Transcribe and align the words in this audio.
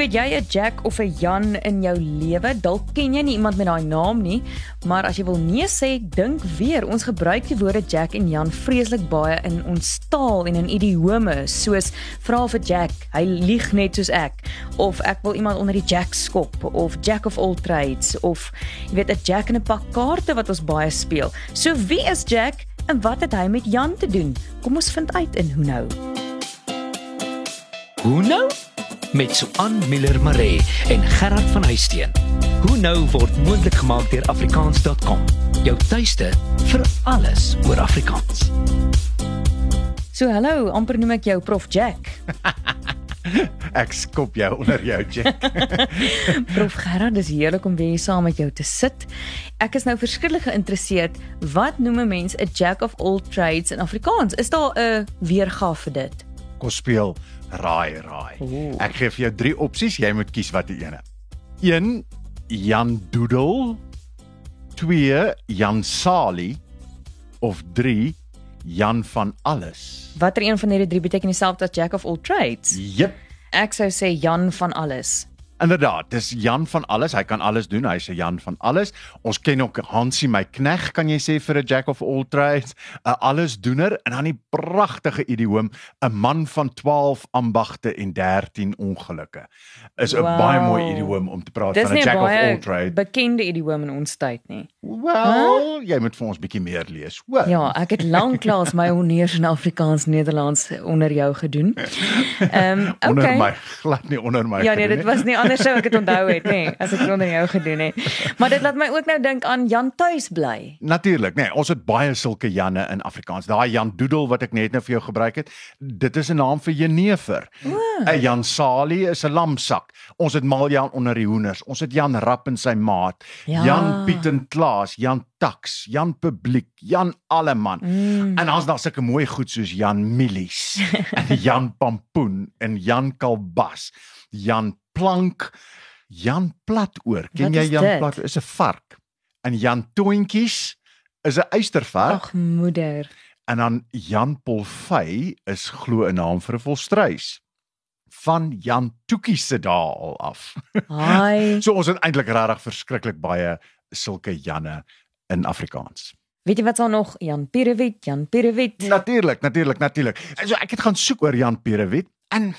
Het 0.00 0.14
jy 0.16 0.36
'n 0.40 0.46
Jack 0.48 0.80
of 0.82 0.98
'n 0.98 1.12
Jan 1.18 1.54
in 1.54 1.82
jou 1.82 1.96
lewe? 2.00 2.60
Dalk 2.60 2.94
ken 2.94 3.14
jy 3.14 3.22
nie 3.22 3.34
iemand 3.36 3.56
met 3.56 3.66
daai 3.66 3.84
naam 3.84 4.22
nie, 4.22 4.42
maar 4.86 5.04
as 5.04 5.16
jy 5.16 5.24
wil 5.24 5.36
nee 5.36 5.66
sê, 5.66 6.00
dink 6.08 6.40
weer. 6.56 6.86
Ons 6.86 7.02
gebruik 7.02 7.48
die 7.48 7.56
woorde 7.56 7.82
Jack 7.86 8.14
en 8.14 8.28
Jan 8.28 8.50
vreeslik 8.50 9.08
baie 9.08 9.38
in 9.44 9.64
ons 9.64 9.98
taal 10.08 10.46
en 10.46 10.54
in 10.54 10.68
idiome, 10.68 11.46
soos 11.46 11.92
vra 12.20 12.48
vir 12.48 12.60
Jack, 12.60 12.90
hy 13.12 13.24
lieg 13.24 13.72
net 13.72 13.94
soos 13.94 14.08
ek, 14.08 14.32
of 14.76 15.00
ek 15.00 15.18
wil 15.22 15.34
iemand 15.34 15.58
onder 15.58 15.74
die 15.74 15.84
Jack 15.86 16.14
skop, 16.14 16.64
of 16.64 16.96
Jack 17.00 17.26
of 17.26 17.38
all 17.38 17.54
trades, 17.54 18.20
of 18.20 18.52
jy 18.88 18.94
weet 18.94 19.10
'n 19.10 19.20
Jack 19.24 19.48
in 19.48 19.56
'n 19.56 19.62
pak 19.62 19.82
kaarte 19.92 20.34
wat 20.34 20.48
ons 20.48 20.64
baie 20.64 20.90
speel. 20.90 21.30
So 21.52 21.74
wie 21.74 22.00
is 22.08 22.22
Jack 22.26 22.64
en 22.86 23.00
wat 23.00 23.20
het 23.20 23.32
hy 23.32 23.48
met 23.48 23.64
Jan 23.64 23.96
te 23.96 24.06
doen? 24.06 24.34
Kom 24.62 24.74
ons 24.76 24.90
vind 24.90 25.12
uit 25.12 25.36
in 25.36 25.50
hoe 25.50 25.64
nou. 25.64 25.86
Hoe 28.02 28.22
nou? 28.22 28.48
Met 29.12 29.36
Suan 29.36 29.78
Miller 29.88 30.22
Maree 30.22 30.60
en 30.88 31.02
Gerard 31.02 31.50
van 31.50 31.64
Huisteen. 31.64 32.10
Hoe 32.66 32.76
nou 32.76 33.08
word 33.10 33.44
moontlik 33.44 33.74
gemaak 33.74 34.10
deur 34.10 34.22
afrikaans.com. 34.30 35.24
Jou 35.64 35.76
tuiste 35.88 36.28
vir 36.70 36.84
alles 37.02 37.56
oor 37.66 37.80
Afrikaans. 37.80 38.46
So 40.12 40.30
hallo, 40.30 40.68
amper 40.70 40.98
noem 40.98 41.16
ek 41.16 41.26
jou 41.32 41.40
Prof 41.42 41.66
Jack. 41.68 42.06
Ek 43.82 43.92
skop 43.94 44.38
jou 44.38 44.48
onder 44.62 44.80
jou 44.82 45.02
check. 45.10 45.42
Prof 46.54 46.78
Gerard, 46.84 47.18
dis 47.18 47.34
heerlik 47.34 47.66
om 47.66 47.76
weer 47.76 47.98
saam 47.98 48.24
met 48.30 48.38
jou 48.38 48.48
te 48.54 48.64
sit. 48.66 49.06
Ek 49.58 49.74
is 49.74 49.90
nou 49.90 49.98
verskriklik 49.98 50.46
geïnteresseerd, 50.46 51.18
wat 51.52 51.82
noem 51.82 52.00
'n 52.06 52.08
mens 52.08 52.38
'n 52.38 52.50
jack 52.54 52.82
of 52.82 52.94
all 52.98 53.20
trades 53.20 53.74
in 53.74 53.82
Afrikaans? 53.82 54.34
Is 54.34 54.50
daar 54.50 54.70
'n 54.78 55.06
weergawe 55.18 55.76
vir 55.76 55.92
dit? 55.92 56.29
Kom 56.60 56.72
speel 56.72 57.14
raai 57.50 58.00
raai. 58.04 58.36
Ooh. 58.44 58.76
Ek 58.82 58.96
gee 58.98 59.10
vir 59.16 59.26
jou 59.26 59.32
drie 59.42 59.54
opsies, 59.56 59.98
jy 60.00 60.12
moet 60.16 60.30
kies 60.34 60.52
watter 60.54 60.76
ene. 60.76 61.00
1 61.64 62.04
Jan 62.50 62.96
Doodle, 63.14 63.76
2 64.80 65.34
Jan 65.56 65.82
Sali 65.84 66.54
of 67.40 67.62
3 67.74 68.12
Jan 68.64 69.04
van 69.04 69.34
alles. 69.42 70.12
Watter 70.20 70.44
een 70.44 70.58
van 70.58 70.70
hierdie 70.70 70.88
drie 70.88 71.00
beteken 71.00 71.32
dieselfde 71.32 71.64
as 71.64 71.74
jack 71.76 71.96
of 71.96 72.04
all 72.04 72.20
trades? 72.20 72.76
Jep. 72.76 73.16
Ek 73.56 73.74
sou 73.74 73.88
sê 73.90 74.12
Jan 74.14 74.52
van 74.52 74.72
alles. 74.78 75.24
Inderdaad, 75.60 76.04
dis 76.10 76.30
Jan 76.36 76.66
van 76.66 76.86
alles. 76.86 77.12
Hy 77.12 77.22
kan 77.24 77.40
alles 77.40 77.68
doen. 77.68 77.84
Hy's 77.84 78.08
'n 78.08 78.14
Jan 78.14 78.38
van 78.40 78.54
alles. 78.58 78.92
Ons 79.22 79.40
ken 79.40 79.60
ook 79.62 79.78
Hansie 79.86 80.28
my 80.28 80.44
knegg, 80.44 80.90
kan 80.92 81.08
jy 81.08 81.18
sê 81.18 81.40
vir 81.40 81.56
'n 81.58 81.64
jack 81.66 81.88
of 81.88 82.02
all 82.02 82.24
trades, 82.28 82.74
'n 83.04 83.10
allesdoener 83.20 83.98
en 84.04 84.12
dan 84.12 84.24
die 84.24 84.38
pragtige 84.50 85.24
idioom, 85.26 85.70
'n 86.04 86.12
man 86.12 86.46
van 86.46 86.72
12 86.74 87.26
ambagte 87.30 87.94
en 87.94 88.12
13 88.12 88.74
ongelukke. 88.78 89.46
Is 89.96 90.12
'n 90.14 90.20
Wow. 90.22 90.38
baie 90.38 90.60
mooi 90.60 90.92
idioom 90.92 91.28
om 91.28 91.42
te 91.44 91.50
praat 91.50 91.74
Dis 91.74 91.82
van 91.82 91.92
'n 91.96 92.02
jack 92.02 92.14
of 92.14 92.20
all 92.20 92.26
baie 92.26 92.58
trades. 92.58 92.92
bekende 92.94 93.44
idiom 93.44 93.82
in 93.82 93.90
ons 93.90 94.16
tyd 94.16 94.40
nie. 94.48 94.68
Wel, 94.80 95.80
jy 95.82 95.98
moet 95.98 96.16
vir 96.16 96.26
ons 96.26 96.38
bietjie 96.38 96.60
meer 96.60 96.84
lees, 96.88 97.22
hoor. 97.26 97.48
Ja, 97.48 97.72
ek 97.76 97.90
het 97.90 98.02
lanklaas 98.02 98.72
my 98.72 98.88
honneurs 98.88 99.34
in 99.36 99.44
Afrikaans 99.44 100.06
Nederlands 100.06 100.70
onder 100.84 101.12
jou 101.12 101.34
gedoen. 101.34 101.74
Ehm 102.52 102.78
um, 102.78 102.94
Onder 103.08 103.24
okay. 103.24 103.36
my 103.38 103.52
glad 103.82 104.08
nie 104.08 104.20
onder 104.20 104.48
my. 104.48 104.62
Ja 104.62 104.74
nee, 104.74 104.86
gedoen 104.86 104.96
dit 104.96 105.04
was 105.04 105.24
nie 105.24 105.36
anders 105.50 105.66
sou 105.66 105.74
ek 105.80 105.88
dit 105.88 105.96
onthou 105.98 106.28
het 106.30 106.46
nê, 106.46 106.58
nee, 106.68 106.74
as 106.78 106.92
ek 106.94 107.02
dit 107.02 107.12
onder 107.12 107.30
jou 107.30 107.42
gedoen 107.54 107.82
het. 107.88 107.98
Maar 108.38 108.54
dit 108.54 108.62
laat 108.62 108.78
my 108.78 108.88
ook 108.94 109.08
nou 109.10 109.16
dink 109.22 109.46
aan 109.48 109.66
Jan 109.70 109.90
tuis 109.98 110.28
bly. 110.34 110.76
Natuurlik, 110.78 111.34
nee, 111.38 111.50
ons 111.58 111.72
het 111.72 111.82
baie 111.88 112.14
sulke 112.18 112.50
Janne 112.52 112.86
in 112.92 113.02
Afrikaans. 113.06 113.48
Daai 113.50 113.70
Jan 113.72 113.92
Doodle 113.98 114.28
wat 114.30 114.44
ek 114.46 114.54
net 114.56 114.76
nou 114.76 114.82
vir 114.84 114.98
jou 114.98 115.02
gebruik 115.08 115.42
het, 115.42 115.50
dit 115.78 116.16
is 116.16 116.30
'n 116.30 116.38
naam 116.38 116.60
vir 116.60 116.74
jenever. 116.74 117.48
'n 117.64 118.20
Jan 118.20 118.44
Sali 118.44 119.06
is 119.10 119.24
'n 119.24 119.32
lamsak. 119.32 119.92
Ons 120.16 120.34
het 120.34 120.44
Maljan 120.44 120.90
onder 120.92 121.14
die 121.14 121.26
hoenders. 121.26 121.62
Ons 121.64 121.80
het 121.80 121.92
Jan 121.92 122.16
Rap 122.16 122.46
en 122.46 122.56
sy 122.56 122.74
maat. 122.74 123.24
Ja. 123.46 123.64
Jan 123.64 124.04
Piet 124.04 124.26
en 124.26 124.46
Klaas, 124.48 124.94
Jan 124.94 125.24
Tax, 125.38 125.86
Jan 125.88 126.18
Publiek, 126.18 126.68
Jan 126.76 127.14
Alleman. 127.26 127.80
Mm. 127.82 128.38
En 128.38 128.46
dan's 128.46 128.66
daar 128.66 128.78
sulke 128.78 129.00
mooi 129.00 129.26
goed 129.26 129.50
soos 129.50 129.72
Jan 129.72 130.16
Milies, 130.16 130.80
en 131.18 131.36
Jan 131.36 131.76
Pampoen 131.76 132.52
en 132.58 132.76
Jan 132.76 133.16
Kalbas, 133.16 133.92
Jan 134.30 134.76
Plank, 135.00 135.50
Jan 136.08 136.52
Platoor. 136.64 137.28
Ken 137.32 137.52
Wat 137.52 137.54
jy 137.62 137.70
Jan 137.72 137.84
dit? 137.86 137.98
Platoor? 138.02 138.24
Is 138.28 138.36
'n 138.36 138.44
vark. 138.44 138.96
En 139.46 139.56
Jan 139.56 139.86
Toentjies 139.94 140.76
is 141.24 141.36
'n 141.38 141.48
eystervark 141.50 142.22
Ag 142.22 142.32
moeder. 142.32 143.08
en 143.44 143.56
dan 143.56 143.84
Jan 143.90 144.40
Polvey 144.42 145.36
is 145.44 145.68
glo 145.70 146.06
'n 146.08 146.14
naam 146.14 146.40
vir 146.40 146.54
'n 146.54 146.60
volstruis 146.60 147.40
van 148.10 148.56
Jan 148.60 148.92
Toekie 149.06 149.36
se 149.36 149.58
dae 149.58 149.72
al 149.72 150.16
af. 150.20 150.54
Haai. 150.88 151.62
So 151.62 151.72
ons 151.72 151.86
het 151.86 151.98
eintlik 152.04 152.26
regtig 152.28 152.60
verskriklik 152.60 153.20
baie 153.20 153.58
sulke 153.90 154.34
Janne 154.36 154.84
in 155.28 155.44
Afrikaans. 155.44 156.14
Weet 156.42 156.58
jy 156.58 156.64
wat 156.64 156.76
daar 156.76 156.90
nog 156.90 157.14
Jan 157.18 157.48
Pierewit, 157.50 158.04
Jan 158.04 158.26
Pierewit. 158.28 158.82
Natuurlik, 158.88 159.40
natuurlik, 159.40 159.78
natuurlik. 159.78 160.18
So 160.44 160.54
ek 160.54 160.70
het 160.70 160.80
gaan 160.80 160.96
soek 160.96 161.22
oor 161.22 161.36
Jan 161.36 161.62
Pierewit 161.62 162.08
en 162.30 162.54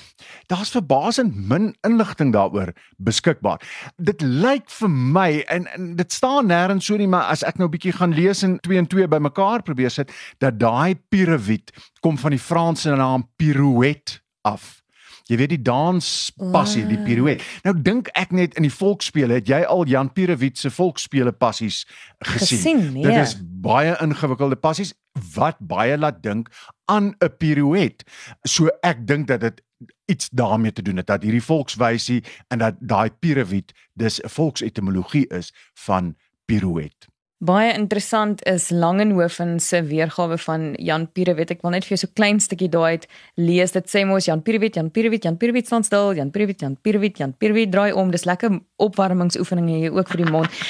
daar's 0.46 0.70
verbasend 0.70 1.34
min 1.48 1.70
inligting 1.86 2.32
daaroor 2.32 2.72
beskikbaar. 2.96 3.60
Dit 3.96 4.20
lyk 4.20 4.68
vir 4.70 4.90
my 4.90 5.30
en, 5.48 5.66
en 5.72 5.94
dit 5.96 6.12
staan 6.12 6.46
nêrens 6.50 6.84
so 6.88 6.96
nie, 7.00 7.08
maar 7.08 7.30
as 7.32 7.42
ek 7.42 7.56
nou 7.58 7.68
'n 7.68 7.72
bietjie 7.72 7.92
gaan 7.96 8.12
lees 8.14 8.42
en 8.42 8.58
2 8.60 8.78
en 8.78 8.86
2 8.86 9.08
bymekaar 9.08 9.62
probeer 9.62 9.90
sit, 9.90 10.12
dat 10.38 10.58
daai 10.60 10.94
Pierewit 11.08 11.72
kom 12.00 12.18
van 12.18 12.30
die 12.30 12.40
Franse 12.40 12.90
naam 12.94 13.28
pirouette 13.36 14.20
af. 14.42 14.82
Jy 15.30 15.36
weet 15.36 15.48
die 15.48 15.62
danspassie, 15.62 16.86
die 16.86 16.96
Wow. 16.96 17.06
pirouette. 17.06 17.44
Nou 17.64 17.74
dink 17.82 18.08
ek 18.18 18.32
net 18.32 18.54
in 18.58 18.62
die 18.62 18.72
volksspele, 18.74 19.34
het 19.34 19.48
jy 19.48 19.62
al 19.64 19.86
Jan 19.86 20.12
Pierewit 20.12 20.58
se 20.58 20.70
volksspele 20.70 21.32
passies 21.32 21.86
gesien? 22.18 22.58
Gesien, 22.58 22.92
nee. 22.92 23.02
Dit 23.02 23.16
is 23.16 23.36
baie 23.40 23.96
ingewikkelde 24.02 24.56
passies 24.56 24.92
wat 25.34 25.56
baie 25.60 25.98
laat 25.98 26.22
dink 26.22 26.48
aan 26.84 27.14
'n 27.18 27.36
pirouette. 27.38 28.04
So 28.42 28.68
ek 28.82 29.06
dink 29.06 29.26
dat 29.26 29.40
dit 29.40 29.62
iets 30.04 30.28
daarmee 30.30 30.72
te 30.72 30.82
doen 30.82 30.96
het 30.96 31.06
dat 31.06 31.22
hierdie 31.22 31.42
volkswysie 31.42 32.24
en 32.48 32.58
dat 32.58 32.74
daai 32.80 33.10
pirouette 33.10 33.74
dis 33.92 34.20
'n 34.20 34.28
volksetimologie 34.28 35.26
is 35.28 35.52
van 35.74 36.16
pirouette. 36.44 37.12
Baie 37.42 37.72
interessant 37.74 38.44
is 38.46 38.68
Langenhoven 38.70 39.60
se 39.60 39.82
weergawe 39.82 40.36
van 40.38 40.72
Jan 40.78 41.08
Pierewit. 41.12 41.50
Ek 41.50 41.64
wil 41.66 41.72
net 41.74 41.82
vir 41.82 41.96
jou 41.96 42.04
so 42.04 42.14
klein 42.14 42.38
stukkie 42.38 42.68
daai 42.70 42.92
uit 42.94 43.08
lees. 43.34 43.72
Dit 43.74 43.90
sê 43.90 44.04
mos 44.06 44.28
Jan 44.28 44.44
Pierewit, 44.46 44.78
Jan 44.78 44.92
Pierewit, 44.94 45.24
Jan 45.26 45.36
Pierewit 45.40 45.66
staan 45.66 45.82
stil, 45.82 46.14
Jan 46.14 46.30
Pierewit, 46.30 46.62
Jan 46.62 46.76
Pierewit, 46.78 47.18
Jan 47.18 47.34
Pierewit 47.34 47.72
draai 47.74 47.90
om. 47.98 48.12
Dis 48.14 48.28
lekker 48.30 48.60
opwarmingsoefeninge 48.82 49.78
hier 49.78 49.94
ook 49.94 50.10
vir 50.12 50.24
die 50.24 50.30
mond. 50.30 50.62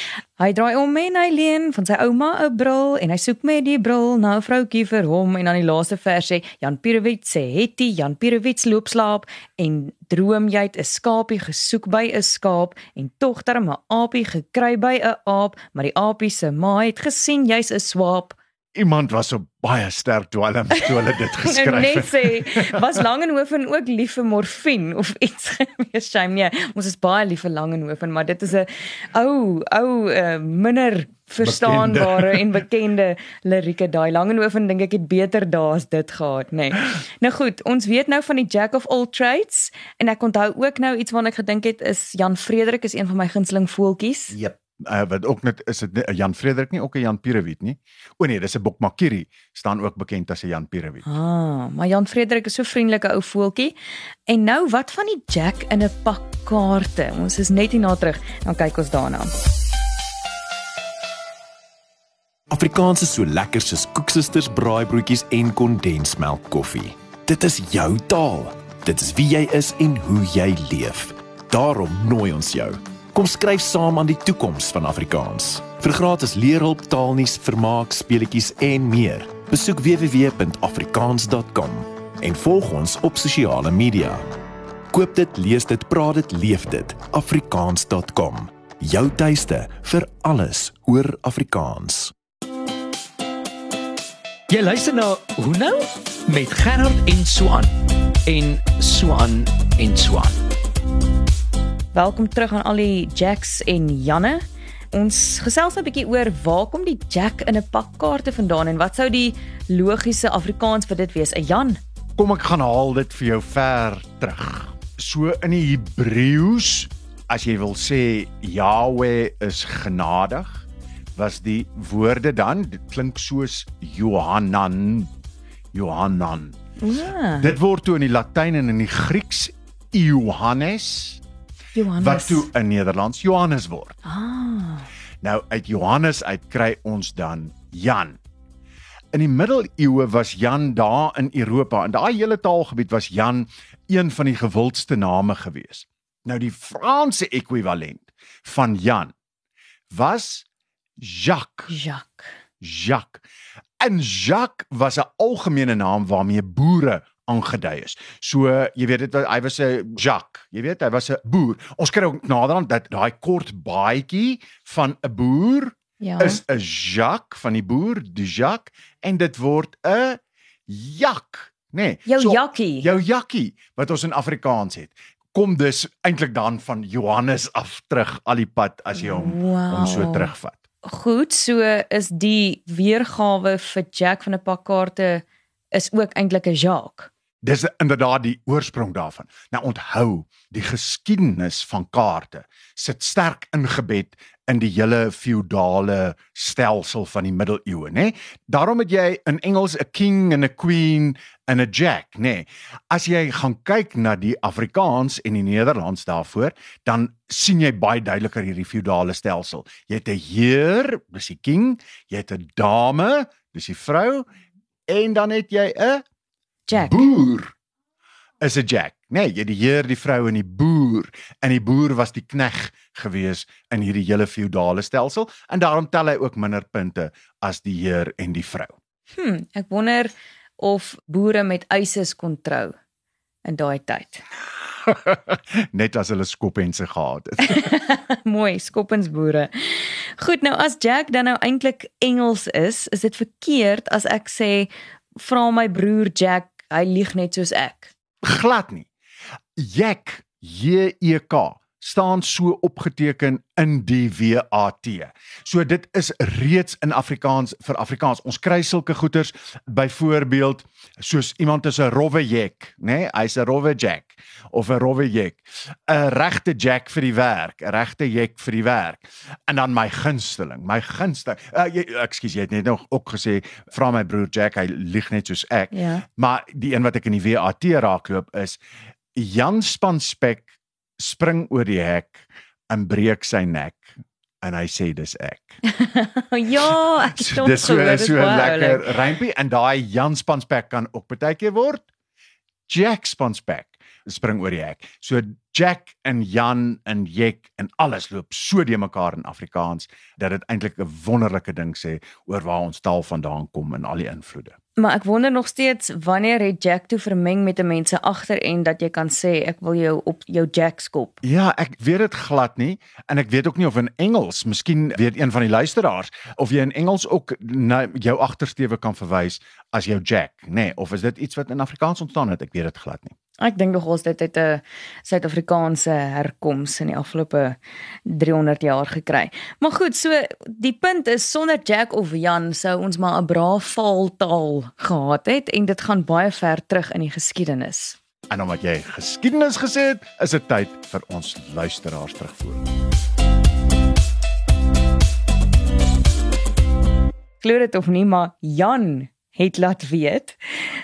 Hy 0.42 0.50
draai 0.56 0.74
om 0.80 0.96
en 0.98 1.16
hy 1.20 1.28
leen 1.30 1.68
van 1.76 1.86
sy 1.86 1.96
ouma 2.02 2.30
'n 2.44 2.56
bril 2.56 2.96
en 2.98 3.10
hy 3.10 3.18
soek 3.20 3.42
met 3.46 3.64
die 3.64 3.78
bril 3.78 4.18
na 4.18 4.36
'n 4.36 4.42
vroutjie 4.42 4.86
vir 4.86 5.04
hom 5.06 5.36
en 5.36 5.44
dan 5.44 5.60
die 5.60 5.70
laaste 5.70 5.96
vers 5.96 6.32
sê 6.32 6.42
Jan 6.60 6.78
Pierewit 6.80 7.24
sê 7.24 7.42
Hetty, 7.52 7.92
Jan 7.94 8.16
Pierewit 8.16 8.64
loop 8.66 8.88
slaap 8.88 9.26
en 9.58 9.92
droom 10.08 10.48
jy 10.48 10.68
'n 10.68 10.84
skaapie 10.84 11.38
gesoek 11.38 11.88
by 11.88 12.10
'n 12.14 12.22
skaap 12.22 12.74
en 12.96 13.10
tog 13.18 13.42
darm 13.44 13.70
'n 13.70 13.76
aapie 13.88 14.24
gekry 14.24 14.76
by 14.76 15.00
'n 15.02 15.16
aap, 15.24 15.56
maar 15.72 15.84
die 15.84 15.96
aapie 15.96 16.30
se 16.30 16.50
ma 16.50 16.80
het 16.80 16.98
gesien 16.98 17.46
jy's 17.46 17.70
'n 17.70 17.80
swaap. 17.80 18.34
Iemand 18.72 19.10
was 19.12 19.28
so 19.28 19.44
baie 19.62 19.90
sterk 19.94 20.30
dwelm 20.34 20.66
toe 20.72 20.96
hulle 20.96 21.12
dit 21.18 21.36
geskryf 21.44 21.76
net 21.84 21.98
het. 22.00 22.08
sê 22.10 22.80
was 22.82 22.98
Langenhoven 23.04 23.68
ook 23.70 23.88
lief 23.90 24.16
vir 24.18 24.26
morfine 24.26 24.96
of 24.98 25.12
iets 25.22 25.52
gewees 25.58 26.08
shame 26.12 26.34
nee 26.34 26.64
ons 26.74 26.88
is 26.90 26.96
baie 26.98 27.26
lief 27.28 27.44
vir 27.46 27.52
Langenhoven 27.54 28.14
maar 28.14 28.26
dit 28.26 28.42
is 28.42 28.54
'n 28.58 28.64
ou 29.18 29.60
ou 29.78 29.88
uh, 30.10 30.38
minder 30.40 31.04
verstaanbare 31.32 32.32
en 32.40 32.50
bekende 32.56 33.12
lirieke 33.44 33.90
daai 33.92 34.10
Langenhoven 34.16 34.66
dink 34.66 34.82
ek 34.88 34.96
het 34.98 35.06
beter 35.08 35.46
dae 35.50 35.76
as 35.76 35.86
dit 35.92 36.10
gehad 36.10 36.50
nê 36.50 36.70
nee. 36.72 36.88
nou 37.20 37.32
goed 37.36 37.62
ons 37.68 37.86
weet 37.86 38.08
nou 38.08 38.22
van 38.22 38.40
die 38.40 38.48
jack 38.48 38.74
of 38.74 38.88
all 38.88 39.06
trades 39.06 39.68
en 39.98 40.08
ek 40.08 40.22
onthou 40.22 40.48
ook 40.56 40.82
nou 40.82 40.96
iets 40.96 41.12
waarna 41.12 41.28
ek 41.28 41.38
gedink 41.44 41.68
het 41.68 41.84
is 41.84 42.10
Jan 42.18 42.36
Frederik 42.36 42.88
is 42.88 42.96
een 42.96 43.06
van 43.06 43.20
my 43.20 43.28
gunsteling 43.28 43.70
voeltjies 43.70 44.32
Jep. 44.34 44.61
Uh, 44.90 45.02
wat 45.08 45.26
ook 45.26 45.42
net 45.42 45.62
is 45.64 45.78
dit 45.78 45.92
nie- 45.92 46.04
'n 46.04 46.14
Jan 46.16 46.34
Frederik 46.34 46.70
nie 46.70 46.80
ook 46.82 46.94
'n 46.96 47.00
Jan 47.00 47.20
Pierewit 47.20 47.60
nie. 47.62 47.78
O 48.16 48.24
nee, 48.24 48.40
dis 48.40 48.54
'n 48.56 48.62
Bokmakiri 48.62 49.28
staan 49.52 49.80
ook 49.80 49.96
bekend 49.96 50.30
as 50.30 50.42
'n 50.42 50.48
Jan 50.48 50.68
Pierewit. 50.68 51.04
Ah, 51.04 51.66
maar 51.74 51.86
Jan 51.86 52.06
Frederik 52.06 52.46
is 52.46 52.54
so 52.54 52.62
vriendelike 52.62 53.08
ou 53.12 53.22
voeltjie. 53.22 53.76
En 54.24 54.44
nou 54.44 54.68
wat 54.70 54.90
van 54.90 55.04
die 55.06 55.22
Jack 55.26 55.62
in 55.68 55.82
'n 55.82 55.90
pak 56.02 56.20
kaarte? 56.44 57.10
Ons 57.18 57.38
is 57.38 57.48
net 57.48 57.70
hierna 57.70 57.94
terug. 57.96 58.18
Dan 58.44 58.54
kyk 58.54 58.76
ons 58.78 58.90
daarna. 58.90 59.20
Afrikaans 62.48 63.02
is 63.02 63.12
so 63.14 63.24
lekker 63.24 63.60
soos 63.60 63.86
koeksisters, 63.92 64.48
braaibroodjies 64.48 65.24
en 65.30 65.52
kondensmelk 65.56 66.50
koffie. 66.50 66.94
Dit 67.24 67.44
is 67.44 67.60
jou 67.70 67.96
taal. 68.06 68.44
Dit 68.84 69.00
is 69.00 69.12
wie 69.14 69.26
jy 69.28 69.48
is 69.52 69.72
en 69.78 69.96
hoe 69.96 70.24
jy 70.34 70.54
leef. 70.70 71.14
Daarom 71.48 71.90
nooi 72.08 72.32
ons 72.32 72.52
jou. 72.52 72.72
Kom 73.12 73.26
skryf 73.28 73.60
saam 73.60 73.98
aan 74.00 74.08
die 74.08 74.16
toekoms 74.16 74.70
van 74.72 74.86
Afrikaans. 74.88 75.58
Vir 75.84 75.92
gratis 75.92 76.32
leerhulp, 76.34 76.80
taalnuus, 76.88 77.36
vermaak, 77.44 77.92
speletjies 77.92 78.52
en 78.64 78.88
meer. 78.88 79.26
Besoek 79.50 79.82
www.afrikaans.com 79.84 81.74
en 82.22 82.38
volg 82.44 82.70
ons 82.72 82.96
op 83.04 83.16
sosiale 83.20 83.70
media. 83.70 84.16
Koop 84.96 85.14
dit, 85.16 85.36
lees 85.36 85.64
dit, 85.68 85.88
praat 85.88 86.14
dit, 86.22 86.32
leef 86.32 86.64
dit. 86.72 86.96
afrikaans.com. 87.10 88.48
Jou 88.78 89.10
tuiste 89.16 89.66
vir 89.92 90.08
alles 90.22 90.72
oor 90.88 91.12
Afrikaans. 91.20 92.12
Jy 94.52 94.60
luister 94.60 94.92
na 94.96 95.14
Hoe 95.36 95.56
nou 95.56 95.76
met 96.32 96.52
Gerard 96.60 97.08
en 97.08 97.26
Swan 97.26 97.68
en 98.24 98.56
Swan 98.80 99.44
en 99.78 99.96
Swan. 99.96 100.51
Welkom 101.92 102.24
terug 102.28 102.54
aan 102.56 102.62
al 102.64 102.78
die 102.80 103.06
Jacks 103.12 103.58
en 103.68 103.84
Janne. 104.00 104.38
Ons 104.96 105.42
gesels 105.44 105.76
'n 105.76 105.84
bietjie 105.84 106.06
oor 106.08 106.32
waar 106.42 106.66
kom 106.66 106.86
die 106.88 106.96
Jack 107.08 107.42
in 107.44 107.56
'n 107.56 107.68
pak 107.68 107.98
kaarte 107.98 108.32
vandaan 108.32 108.66
en 108.66 108.76
wat 108.76 108.94
sou 108.94 109.10
die 109.10 109.34
logiese 109.68 110.30
Afrikaans 110.30 110.86
vir 110.86 110.96
dit 110.96 111.12
wees? 111.12 111.32
'n 111.32 111.44
Jan. 111.44 111.76
Kom 112.16 112.32
ek 112.32 112.42
gaan 112.42 112.60
haal 112.60 112.94
dit 112.94 113.12
vir 113.12 113.28
jou 113.28 113.42
ver 113.42 114.00
terug. 114.20 114.74
So 114.96 115.34
in 115.42 115.50
die 115.50 115.76
Hebreëus, 115.76 116.88
as 117.28 117.44
jy 117.44 117.58
wil 117.58 117.74
sê 117.74 118.26
Yahweh 118.40 119.28
is 119.40 119.64
genadig, 119.64 120.48
was 121.16 121.40
die 121.40 121.66
woorde 121.90 122.32
dan, 122.32 122.62
dit 122.62 122.80
klink 122.88 123.18
soos 123.18 123.66
Johanan. 123.80 125.06
Johanan. 125.72 126.54
Ja. 126.80 127.38
Dit 127.40 127.58
word 127.58 127.84
toe 127.84 127.94
in 127.94 128.00
die 128.00 128.08
Latyn 128.08 128.54
en 128.54 128.68
in 128.68 128.78
die 128.78 128.86
Grieks 128.86 129.50
Johannes 129.90 131.20
Johannes. 131.72 132.04
wat 132.04 132.26
toe 132.26 132.48
in 132.52 132.68
Nederlands 132.68 133.20
Johannes 133.20 133.66
word. 133.66 133.94
Ah. 134.00 134.80
Nou 135.20 135.42
uit 135.48 135.66
Johannes 135.66 136.24
uit 136.24 136.48
kry 136.48 136.76
ons 136.82 137.12
dan 137.14 137.52
Jan. 137.70 138.18
In 139.12 139.20
die 139.20 139.28
middeleeue 139.28 140.06
was 140.08 140.32
Jan 140.32 140.74
daar 140.74 141.18
in 141.18 141.28
Europa 141.32 141.84
en 141.84 141.90
daai 141.90 142.16
hele 142.16 142.40
taalgebied 142.40 142.90
was 142.90 143.08
Jan 143.08 143.48
een 143.86 144.10
van 144.10 144.24
die 144.24 144.36
gewildste 144.36 144.96
name 144.96 145.34
gewees. 145.34 145.86
Nou 146.22 146.38
die 146.38 146.52
Franse 146.52 147.28
ekwivalent 147.28 148.12
van 148.42 148.74
Jan 148.74 149.12
was 149.94 150.44
Jacques. 150.94 151.84
Jacques. 151.84 152.26
Jacques. 152.58 153.22
En 153.76 153.98
Jacques 153.98 154.66
was 154.68 154.96
'n 154.96 155.10
algemene 155.16 155.74
naam 155.74 156.06
waarmee 156.06 156.42
boere 156.42 157.11
aangedui 157.24 157.82
is. 157.84 157.96
So 158.20 158.46
jy 158.74 158.86
weet 158.86 158.98
dit 158.98 159.14
hy 159.14 159.40
was 159.40 159.58
'n 159.60 159.92
Jacques, 159.96 160.46
jy 160.50 160.62
weet 160.62 160.80
hy 160.82 160.90
was 160.90 161.10
'n 161.10 161.16
boer. 161.24 161.56
Ons 161.78 161.90
kry 161.90 162.02
ook 162.04 162.22
naderhand 162.26 162.68
dat 162.68 162.90
daai 162.90 163.12
kort 163.20 163.52
baadjie 163.62 164.40
van 164.64 164.96
'n 165.02 165.14
boer 165.14 165.72
Ja. 165.98 166.18
is 166.20 166.42
'n 166.48 166.58
Jacques 166.58 167.38
van 167.40 167.52
die 167.52 167.62
boer, 167.62 168.02
die 168.02 168.26
Jacques 168.26 168.72
en 169.02 169.16
dit 169.16 169.36
word 169.38 169.76
'n 169.84 170.18
Jak, 170.66 171.52
nê? 171.72 171.82
Nee, 171.82 171.98
jou 172.04 172.32
Jakkie. 172.32 172.80
jou 172.82 173.00
Jakkie 173.00 173.54
wat 173.76 173.90
ons 173.90 174.04
in 174.04 174.12
Afrikaans 174.12 174.74
het. 174.74 174.90
Kom 175.32 175.56
dus 175.56 175.88
eintlik 176.06 176.34
dan 176.34 176.60
van 176.60 176.82
Johannes 176.82 177.52
af 177.52 177.80
terug 177.88 178.20
al 178.24 178.36
die 178.36 178.46
pad 178.46 178.82
as 178.84 179.00
jy 179.00 179.08
hom 179.10 179.40
Wow. 179.40 179.76
hom 179.76 179.86
so 179.86 180.10
terugvat. 180.12 180.56
Goed, 180.80 181.32
so 181.32 181.60
is 181.90 182.08
die 182.08 182.62
weergawe 182.66 183.58
vir 183.58 183.84
Jack 183.90 184.22
van 184.22 184.34
'n 184.34 184.42
pak 184.42 184.64
kaarte 184.64 185.24
is 185.72 185.92
ook 185.92 186.12
eintlik 186.12 186.46
'n 186.46 186.54
Jacques. 186.54 187.10
Dis 187.42 187.64
inderdaad 187.82 188.22
die 188.22 188.40
oorsprong 188.44 188.92
daarvan. 188.94 189.26
Nou 189.50 189.64
onthou, 189.64 190.24
die 190.54 190.62
geskiedenis 190.62 191.64
van 191.66 191.88
kaarte 191.90 192.44
sit 192.74 193.02
sterk 193.02 193.48
ingebed 193.50 194.14
in 194.50 194.60
die 194.62 194.70
hele 194.70 195.10
feudale 195.10 196.14
stelsel 196.38 197.06
van 197.06 197.26
die 197.26 197.34
middeleeue, 197.34 197.90
nê? 197.90 198.12
Daarom 198.46 198.82
het 198.82 198.90
jy 198.94 199.06
in 199.26 199.40
Engels 199.40 199.74
'n 199.76 199.90
king 199.90 200.32
en 200.32 200.44
'n 200.44 200.54
queen 200.54 201.16
en 201.46 201.60
'n 201.60 201.70
jack, 201.70 202.06
nê? 202.18 202.46
As 202.88 203.06
jy 203.06 203.30
gaan 203.30 203.62
kyk 203.62 203.96
na 203.96 204.14
die 204.16 204.36
Afrikaans 204.42 205.20
en 205.20 205.34
die 205.34 205.42
Nederlands 205.42 206.04
daarvoor, 206.04 206.52
dan 206.84 207.14
sien 207.28 207.60
jy 207.60 207.72
baie 207.72 208.00
duideliker 208.00 208.42
hierdie 208.42 208.66
feudale 208.66 209.12
stelsel. 209.12 209.66
Jy 209.88 209.94
het 209.94 210.08
'n 210.08 210.18
heer, 210.18 211.00
dis 211.08 211.26
die 211.26 211.38
king, 211.42 211.80
jy 212.08 212.16
het 212.16 212.32
'n 212.32 212.50
dame, 212.54 213.26
dis 213.52 213.66
die 213.66 213.76
vrou, 213.76 214.24
en 214.84 215.12
dan 215.12 215.30
het 215.30 215.50
jy 215.50 215.72
'n 215.76 216.02
Jack. 216.64 216.90
boer 216.90 217.52
is 218.42 218.56
'n 218.56 218.66
jack. 218.66 218.94
Nee, 219.08 219.32
jy 219.32 219.44
die 219.44 219.56
heer, 219.56 219.86
die 219.86 219.98
vrou 219.98 220.28
en 220.28 220.34
die 220.34 220.44
boer. 220.44 221.08
En 221.40 221.50
die 221.50 221.60
boer 221.60 221.94
was 221.94 222.12
die 222.12 222.24
knegg 222.26 222.70
gewees 222.92 223.46
in 223.70 223.80
hierdie 223.80 224.04
hele 224.04 224.26
feudale 224.26 224.82
stelsel 224.82 225.30
en 225.48 225.58
daarom 225.58 225.88
tel 225.90 226.06
hy 226.08 226.16
ook 226.16 226.36
minder 226.36 226.64
punte 226.70 227.12
as 227.40 227.60
die 227.60 227.76
heer 227.84 228.12
en 228.16 228.32
die 228.32 228.44
vrou. 228.44 228.68
Hm, 229.14 229.44
ek 229.52 229.66
wonder 229.68 230.10
of 230.56 230.96
boere 231.06 231.42
met 231.42 231.64
eises 231.68 232.14
kon 232.16 232.38
trou 232.42 232.72
in 233.44 233.56
daai 233.56 233.78
tyd. 233.84 234.22
Net 235.80 235.96
as 235.96 236.10
hulle 236.12 236.26
skoppense 236.28 236.86
gehad 236.86 237.30
het. 237.30 237.86
Mooi, 238.36 238.58
skoppensboere. 238.62 239.48
Goed, 240.24 240.44
nou 240.46 240.54
as 240.60 240.76
Jack 240.82 241.12
dan 241.14 241.30
nou 241.30 241.36
eintlik 241.44 241.88
Engels 242.04 242.48
is, 242.56 242.86
is 242.94 243.06
dit 243.06 243.16
verkeerd 243.16 243.88
as 243.94 244.06
ek 244.10 244.30
sê 244.32 244.52
vra 245.20 245.48
my 245.54 245.68
broer 245.72 246.12
Jack, 246.14 246.50
hy 246.72 246.84
lieg 246.88 247.14
net 247.18 247.36
soos 247.38 247.52
ek. 247.56 247.92
Glad 248.40 248.72
nie. 248.72 248.86
Jack, 249.56 250.22
J 250.40 250.94
E 251.00 251.18
K 251.20 251.61
staan 251.84 252.22
so 252.22 252.56
opgeteken 252.60 253.44
in 253.54 253.84
die 253.84 254.06
WAT. 254.18 254.86
So 255.42 255.64
dit 255.66 255.88
is 255.98 256.12
reeds 256.38 256.76
in 256.78 256.92
Afrikaans 256.92 257.54
vir 257.66 257.76
Afrikaans. 257.82 258.22
Ons 258.22 258.38
kry 258.38 258.60
sulke 258.62 258.94
goeters 258.94 259.32
byvoorbeeld 259.66 260.62
soos 261.02 261.32
iemand 261.42 261.66
is 261.66 261.80
'n 261.80 261.90
rowwe 261.90 262.22
jack, 262.26 262.74
nê? 262.78 262.84
Nee? 262.84 263.08
Hy's 263.10 263.36
'n 263.36 263.44
rowwe 263.44 263.74
jack 263.74 264.14
of 264.50 264.70
'n 264.70 264.78
rowwe 264.78 265.10
jack. 265.10 265.34
'n 265.90 266.08
Regte 266.08 266.54
jack 266.56 266.90
vir 266.90 267.02
die 267.02 267.14
werk, 267.14 267.62
'n 267.62 267.70
regte 267.70 268.10
jack 268.10 268.38
vir 268.38 268.52
die 268.52 268.64
werk. 268.64 269.00
En 269.44 269.56
dan 269.56 269.74
my 269.74 269.90
gunsteling, 269.90 270.62
my 270.66 270.80
gunsteling. 270.80 271.38
Uh, 271.52 271.66
jy 271.66 271.82
ekskuus, 271.82 272.34
jy 272.34 272.40
het 272.40 272.50
net 272.50 272.64
nog 272.64 272.86
ook 272.88 273.10
gesê 273.10 273.42
vra 273.74 273.90
my 273.90 274.04
broer 274.04 274.28
Jack, 274.30 274.54
hy 274.54 274.66
lieg 274.66 275.10
net 275.10 275.26
soos 275.26 275.44
ek. 275.50 275.72
Ja. 275.72 276.08
Maar 276.14 276.44
die 276.54 276.74
een 276.74 276.82
wat 276.82 276.96
ek 276.96 277.06
in 277.06 277.18
die 277.18 277.34
WAT 277.34 277.64
raakloop 277.64 278.36
is 278.36 278.58
Jan 279.12 279.62
Spanspek 279.62 280.61
spring 281.02 281.46
oor 281.50 281.68
die 281.68 281.82
hek 281.82 282.24
en 282.72 282.86
breek 282.88 283.26
sy 283.28 283.44
nek 283.48 283.76
en 284.42 284.56
hy 284.58 284.64
sê 284.70 284.90
dis 284.96 285.14
ek. 285.22 285.40
ja, 286.54 286.68
ek 287.04 287.20
het 287.22 287.42
dis 287.46 287.62
so 287.62 287.76
gehoor, 287.78 287.98
so 288.02 288.18
'n 288.18 288.26
baie 288.26 288.38
lekker 288.58 288.78
oulik. 288.80 288.96
rympie 288.98 289.32
en 289.38 289.52
daai 289.52 289.78
Jan 289.94 290.16
Spanspek 290.18 290.70
kan 290.72 290.88
ook 290.92 291.06
baie 291.14 291.34
keer 291.38 291.54
word 291.54 291.82
Jack 292.72 293.06
Spanspek 293.06 293.68
spring 294.06 294.40
oor 294.40 294.50
die 294.50 294.64
hek. 294.64 294.86
So 295.00 295.20
Jack 295.52 295.94
en 296.02 296.22
Jan 296.22 296.80
en 296.88 297.04
Jek 297.04 297.50
en 297.60 297.68
alles 297.76 298.08
loop 298.08 298.32
so 298.32 298.64
de 298.64 298.78
mekaar 298.78 299.16
in 299.16 299.28
Afrikaans 299.28 299.88
dat 300.16 300.30
dit 300.30 300.44
eintlik 300.48 300.78
'n 300.78 300.88
wonderlike 301.04 301.52
ding 301.52 301.76
sê 301.76 301.98
oor 302.24 302.40
waar 302.40 302.60
ons 302.60 302.80
taal 302.80 303.02
vandaan 303.02 303.50
kom 303.50 303.74
en 303.74 303.84
al 303.84 303.96
die 303.96 304.08
invloede. 304.08 304.56
Maar 304.74 304.94
ek 304.94 305.04
wonder 305.04 305.32
nog 305.32 305.46
steeds 305.46 305.90
wanneer 306.00 306.40
het 306.40 306.62
Jack 306.62 306.86
toe 306.86 306.98
vermeng 306.98 307.44
met 307.44 307.58
'n 307.58 307.66
mense 307.66 308.00
agter 308.00 308.42
en 308.42 308.62
dat 308.62 308.80
jy 308.80 308.90
kan 308.90 309.08
sê 309.08 309.44
ek 309.44 309.60
wil 309.60 309.74
jou 309.74 310.00
op 310.04 310.22
jou 310.24 310.48
Jack 310.50 310.80
skop. 310.80 311.18
Ja, 311.20 311.52
ek 311.56 311.74
weet 311.78 311.98
dit 311.98 312.14
glad 312.14 312.56
nie 312.56 312.78
en 313.06 313.18
ek 313.18 313.30
weet 313.30 313.46
ook 313.46 313.56
nie 313.56 313.66
of 313.66 313.76
in 313.76 313.90
Engels, 313.96 314.44
miskien 314.44 314.88
weet 314.88 315.16
een 315.16 315.30
van 315.30 315.40
die 315.40 315.50
luisteraars 315.50 316.08
of 316.34 316.50
jy 316.50 316.60
in 316.60 316.72
Engels 316.72 317.08
ook 317.08 317.34
na 317.38 317.86
jou 317.92 318.18
agtersteewe 318.18 318.78
kan 318.78 318.94
verwys 318.94 319.40
as 319.70 319.84
jou 319.84 320.00
Jack, 320.00 320.32
nê, 320.46 320.52
nee, 320.52 320.76
of 320.76 320.92
is 320.92 321.00
dit 321.00 321.18
iets 321.18 321.34
wat 321.34 321.50
in 321.50 321.60
Afrikaans 321.60 322.00
ontstaan 322.00 322.28
het? 322.28 322.42
Ek 322.42 322.52
weet 322.52 322.64
dit 322.64 322.78
glad 322.78 323.04
nie. 323.04 323.16
Ek 323.40 323.56
dink 323.56 323.72
nog 323.72 323.86
ons 323.88 324.02
dit 324.04 324.20
het 324.20 324.36
'n 324.36 324.60
Suid-Afrikaanse 325.02 325.90
herkoms 325.90 326.80
in 326.80 326.86
die 326.86 326.96
afgelope 326.96 327.56
300 328.04 328.62
jaar 328.62 328.86
gekry. 328.86 329.30
Maar 329.58 329.72
goed, 329.72 329.96
so 329.96 330.10
die 330.46 330.76
punt 330.76 331.06
is 331.06 331.30
sonder 331.30 331.58
Jack 331.62 331.92
of 331.92 332.12
Jan 332.12 332.52
sou 332.52 332.82
ons 332.82 332.96
maar 332.96 333.22
'n 333.22 333.26
braaf 333.26 333.74
taaltaal 333.74 334.72
gehad 334.76 335.26
het 335.26 335.50
en 335.50 335.64
dit 335.64 335.80
gaan 335.80 336.04
baie 336.04 336.30
ver 336.30 336.66
terug 336.66 336.92
in 336.92 337.00
die 337.00 337.10
geskiedenis. 337.10 338.02
En 338.28 338.42
omdat 338.42 338.62
jy 338.62 338.82
geskiedenis 338.82 339.56
gesê 339.56 339.80
het, 339.80 340.02
is 340.18 340.30
dit 340.30 340.48
tyd 340.48 340.68
vir 340.86 341.02
ons 341.08 341.36
luisteraars 341.54 342.12
terugvoer. 342.12 342.54
Glo 347.38 347.58
dit 347.58 347.74
of 347.74 347.86
nie, 347.86 348.04
maar 348.04 348.36
Jan 348.40 349.10
het 349.30 349.58
laat 349.58 349.88
weet 349.88 350.36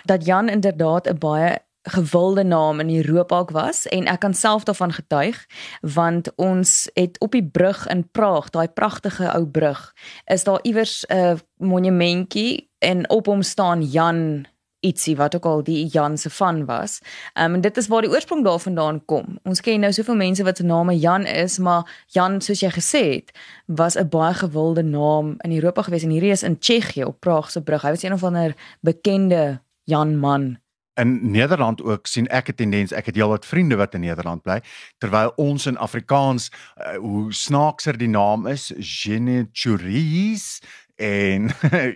dat 0.04 0.24
Jan 0.24 0.48
inderdaad 0.48 1.06
'n 1.08 1.18
baie 1.18 1.58
gewilde 1.88 2.44
naam 2.44 2.80
in 2.80 2.96
Europa 2.96 3.38
ook 3.38 3.50
was 3.50 3.86
en 3.86 4.06
ek 4.06 4.20
kan 4.20 4.34
self 4.34 4.64
daarvan 4.64 4.92
getuig 4.92 5.46
want 5.80 6.32
ons 6.36 6.90
het 6.94 7.18
op 7.18 7.32
die 7.32 7.44
brug 7.44 7.86
in 7.86 8.08
Praag, 8.10 8.50
daai 8.50 8.68
pragtige 8.68 9.32
ou 9.32 9.46
brug, 9.46 9.94
is 10.24 10.44
daar 10.44 10.58
iewers 10.62 11.04
'n 11.08 11.40
monumentjie 11.56 12.70
en 12.78 13.10
op 13.10 13.26
hom 13.26 13.42
staan 13.42 13.82
Jan 13.82 14.46
ietsie 14.80 15.16
wat 15.16 15.34
ook 15.34 15.46
al 15.46 15.62
die 15.66 15.86
Jan 15.86 16.18
se 16.18 16.30
van 16.30 16.64
was. 16.66 16.98
Um, 17.34 17.54
en 17.54 17.60
dit 17.60 17.76
is 17.76 17.88
waar 17.88 18.02
die 18.02 18.10
oorsprong 18.10 18.44
daarvandaan 18.44 19.04
kom. 19.04 19.38
Ons 19.42 19.60
ken 19.60 19.80
nou 19.80 19.92
soveel 19.92 20.16
mense 20.16 20.44
wat 20.46 20.56
se 20.56 20.64
name 20.66 20.98
Jan 20.98 21.26
is, 21.26 21.58
maar 21.58 22.04
Jan 22.14 22.40
soos 22.40 22.62
jy 22.62 22.70
gesê 22.74 23.02
het, 23.14 23.32
was 23.66 23.98
'n 23.98 24.08
baie 24.08 24.34
gewilde 24.34 24.82
naam 24.82 25.34
in 25.38 25.52
Europa 25.52 25.82
gewees 25.82 26.02
en 26.02 26.10
hierdie 26.10 26.30
is 26.30 26.42
in 26.42 26.58
Tsjechië 26.58 27.04
op 27.04 27.20
Praag 27.20 27.50
se 27.50 27.62
brug. 27.62 27.82
Hy 27.82 27.90
was 27.90 28.02
een 28.02 28.12
of 28.12 28.24
ander 28.24 28.54
bekende 28.80 29.60
Jan 29.84 30.16
man. 30.18 30.58
In 30.98 31.30
Nederland 31.30 31.82
ook 31.82 32.06
sien 32.06 32.26
ek 32.26 32.48
'n 32.50 32.54
tendens, 32.54 32.92
ek 32.92 33.06
het 33.06 33.14
heelwat 33.14 33.46
vriende 33.46 33.76
wat 33.76 33.94
in 33.94 34.00
Nederland 34.00 34.42
bly, 34.42 34.60
terwyl 34.98 35.32
ons 35.36 35.66
in 35.66 35.78
Afrikaans 35.78 36.50
uh, 36.50 36.96
hoe 36.96 37.32
snaakser 37.32 37.98
die 37.98 38.08
naam 38.08 38.46
is, 38.46 38.72
Jeanne 38.78 39.48
Churis 39.52 40.60
en 40.98 41.50